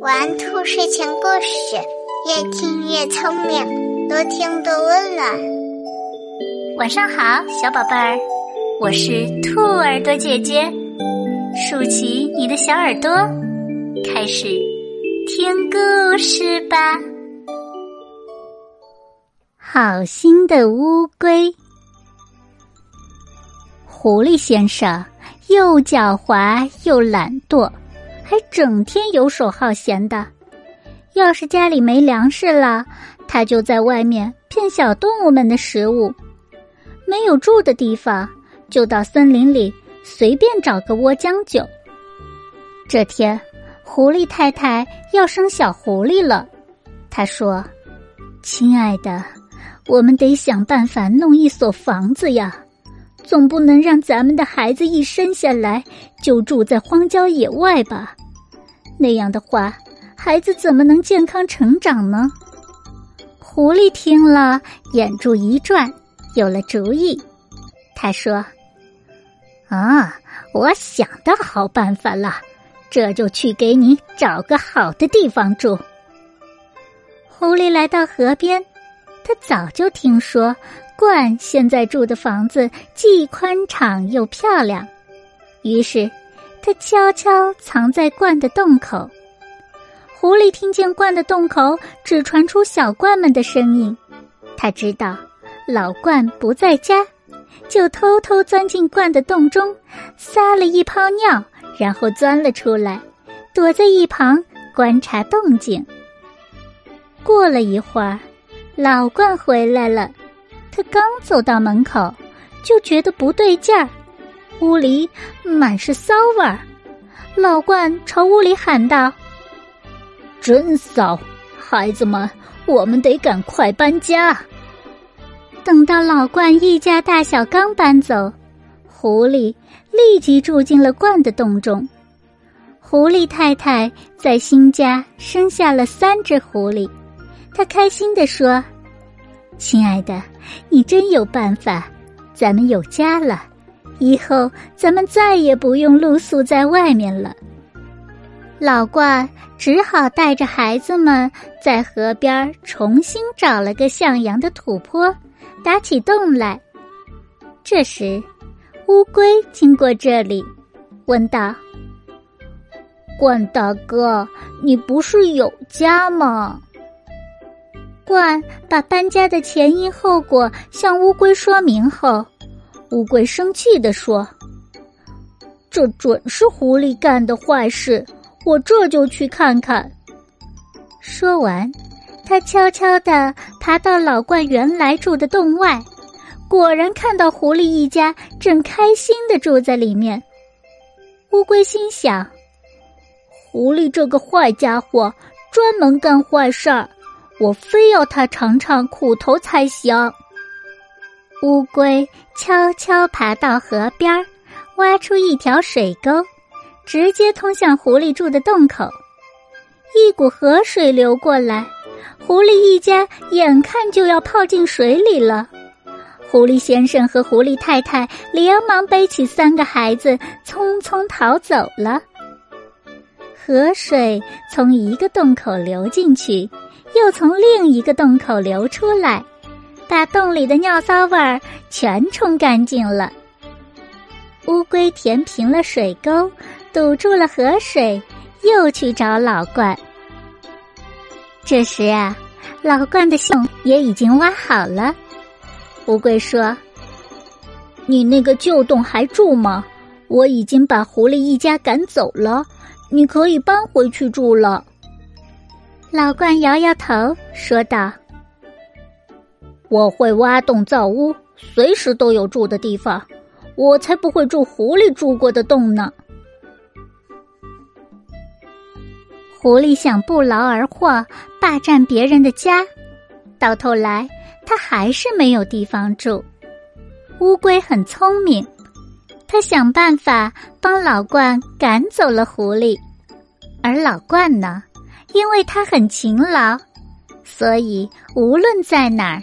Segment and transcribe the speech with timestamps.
[0.00, 1.76] 玩兔睡前故事，
[2.28, 5.26] 越听越聪明，多听多温暖。
[6.76, 8.18] 晚上好，小宝贝儿，
[8.82, 10.70] 我是兔耳朵姐姐，
[11.56, 13.10] 竖起你的小耳朵，
[14.04, 14.48] 开始
[15.28, 16.76] 听故事吧。
[19.56, 21.50] 好心的乌龟，
[23.86, 25.02] 狐狸先生
[25.48, 27.70] 又狡猾又懒惰。
[28.34, 30.26] 还整天游手好闲的，
[31.12, 32.84] 要是家里没粮食了，
[33.28, 36.12] 他就在外面骗小动物们的食物；
[37.06, 38.28] 没有住的地方，
[38.68, 41.64] 就到森林里随便找个窝将就。
[42.88, 43.40] 这天，
[43.84, 46.44] 狐狸太太要生小狐狸了，
[47.08, 47.64] 她说
[48.42, 49.22] ：“亲爱的，
[49.86, 52.56] 我们得想办法弄一所房子呀，
[53.22, 55.84] 总不能让咱们的孩子一生下来。”
[56.24, 58.16] 就住在荒郊野外吧，
[58.98, 59.76] 那样的话，
[60.16, 62.30] 孩子怎么能健康成长呢？
[63.38, 64.60] 狐狸听了，
[64.92, 65.92] 眼珠一转，
[66.34, 67.20] 有了主意。
[67.94, 68.44] 他说
[69.68, 70.16] ：“啊，
[70.52, 72.34] 我想到好办法了，
[72.90, 75.78] 这就去给你找个好的地方住。”
[77.28, 78.64] 狐狸来到河边，
[79.22, 80.54] 他早就听说
[80.96, 84.86] 鹳现在住的房子既宽敞又漂亮。
[85.62, 86.10] 于是，
[86.64, 89.06] 他悄悄藏在罐的洞口。
[90.14, 93.94] 狐狸听见罐的洞口只传出小罐们的声音，
[94.56, 95.14] 他知道
[95.68, 97.06] 老罐不在家，
[97.68, 99.76] 就偷偷钻进罐的洞中，
[100.16, 101.44] 撒了一泡尿，
[101.78, 102.98] 然后钻了出来，
[103.52, 104.42] 躲在一旁
[104.74, 105.84] 观察动静。
[107.22, 108.18] 过了一会儿，
[108.74, 110.10] 老罐回来了，
[110.72, 112.10] 他刚走到门口，
[112.62, 113.86] 就觉得不对劲儿。
[114.64, 115.08] 屋里
[115.44, 116.58] 满是骚味儿，
[117.36, 119.12] 老鹳朝屋里喊道
[120.40, 121.18] ：“真骚！
[121.58, 122.28] 孩子们，
[122.64, 124.36] 我们得赶快搬家。”
[125.62, 128.32] 等到老鹳一家大小刚搬走，
[128.86, 129.54] 狐狸
[129.90, 131.86] 立即住进了鹳的洞中。
[132.80, 136.88] 狐狸太太在新家生下了三只狐狸，
[137.54, 138.62] 她开心地说
[139.58, 140.22] ：“亲爱的，
[140.68, 141.86] 你真有办法，
[142.34, 143.44] 咱们有家了。”
[143.98, 147.34] 以后咱们再也不用露宿在外面了。
[148.58, 149.28] 老鹳
[149.58, 151.30] 只好带着孩子们
[151.62, 155.14] 在河边重新找了个向阳的土坡，
[155.62, 156.60] 打起洞来。
[157.62, 158.22] 这时，
[158.86, 160.44] 乌龟经过这里，
[161.06, 161.54] 问道
[163.18, 164.26] ：“冠大哥，
[164.62, 166.60] 你不是有家吗？”
[168.04, 172.24] 冠把搬家的前因后果向乌龟说明后。
[172.94, 174.24] 乌龟生气地说
[175.68, 178.06] ：“这准是狐狸干的坏事，
[178.44, 179.90] 我这就去看看。”
[181.02, 181.68] 说完，
[182.24, 185.82] 他悄悄地爬到老鹳原来住的洞外，
[186.48, 190.22] 果然看到狐狸一家正开心地住在里面。
[191.32, 192.24] 乌龟心想
[193.50, 195.12] ：“狐狸这个坏家伙
[195.50, 196.88] 专门干坏事儿，
[197.40, 199.92] 我非要他尝尝苦头才行。”
[201.44, 204.24] 乌龟悄悄爬到河边，
[204.76, 206.24] 挖出一条水沟，
[206.86, 208.88] 直接通向狐狸住的洞口。
[209.94, 211.66] 一股河水流过来，
[212.26, 215.46] 狐狸一家眼看就要泡进水里了。
[216.30, 222.00] 狐狸先生和狐狸太太连忙背起三个孩子，匆匆逃走了。
[223.36, 224.18] 河水
[224.50, 226.48] 从一个洞口流进去，
[226.96, 229.22] 又从另一个洞口流出来。
[229.94, 231.40] 把洞里的尿骚味儿
[231.70, 233.12] 全冲干净了。
[234.48, 236.28] 乌龟填平了水沟，
[236.72, 238.02] 堵住了河水，
[238.42, 239.76] 又去找老鹳。
[241.44, 242.16] 这时啊，
[242.60, 244.92] 老鹳的洞也已经挖好了。
[245.86, 246.56] 乌龟说
[247.86, 249.64] ：“你那个旧洞还住吗？
[250.08, 252.44] 我已经把狐狸一家赶走了，
[252.90, 254.64] 你可以搬回去住了。”
[255.92, 257.92] 老鹳摇摇头，说道。
[259.68, 263.02] 我会挖洞造屋，随时都有住的地方。
[263.56, 265.92] 我才不会住狐狸住过的洞呢。
[269.38, 271.04] 狐狸想不劳而获，
[271.40, 272.64] 霸占别人的家，
[273.38, 274.08] 到头来
[274.44, 276.24] 他还是没有地方住。
[277.20, 278.44] 乌龟很聪明，
[279.28, 282.76] 他想办法帮老鹳赶走了狐狸，
[283.62, 284.64] 而老鹳呢，
[285.12, 286.58] 因为他很勤劳，
[287.22, 289.22] 所以无论在哪儿。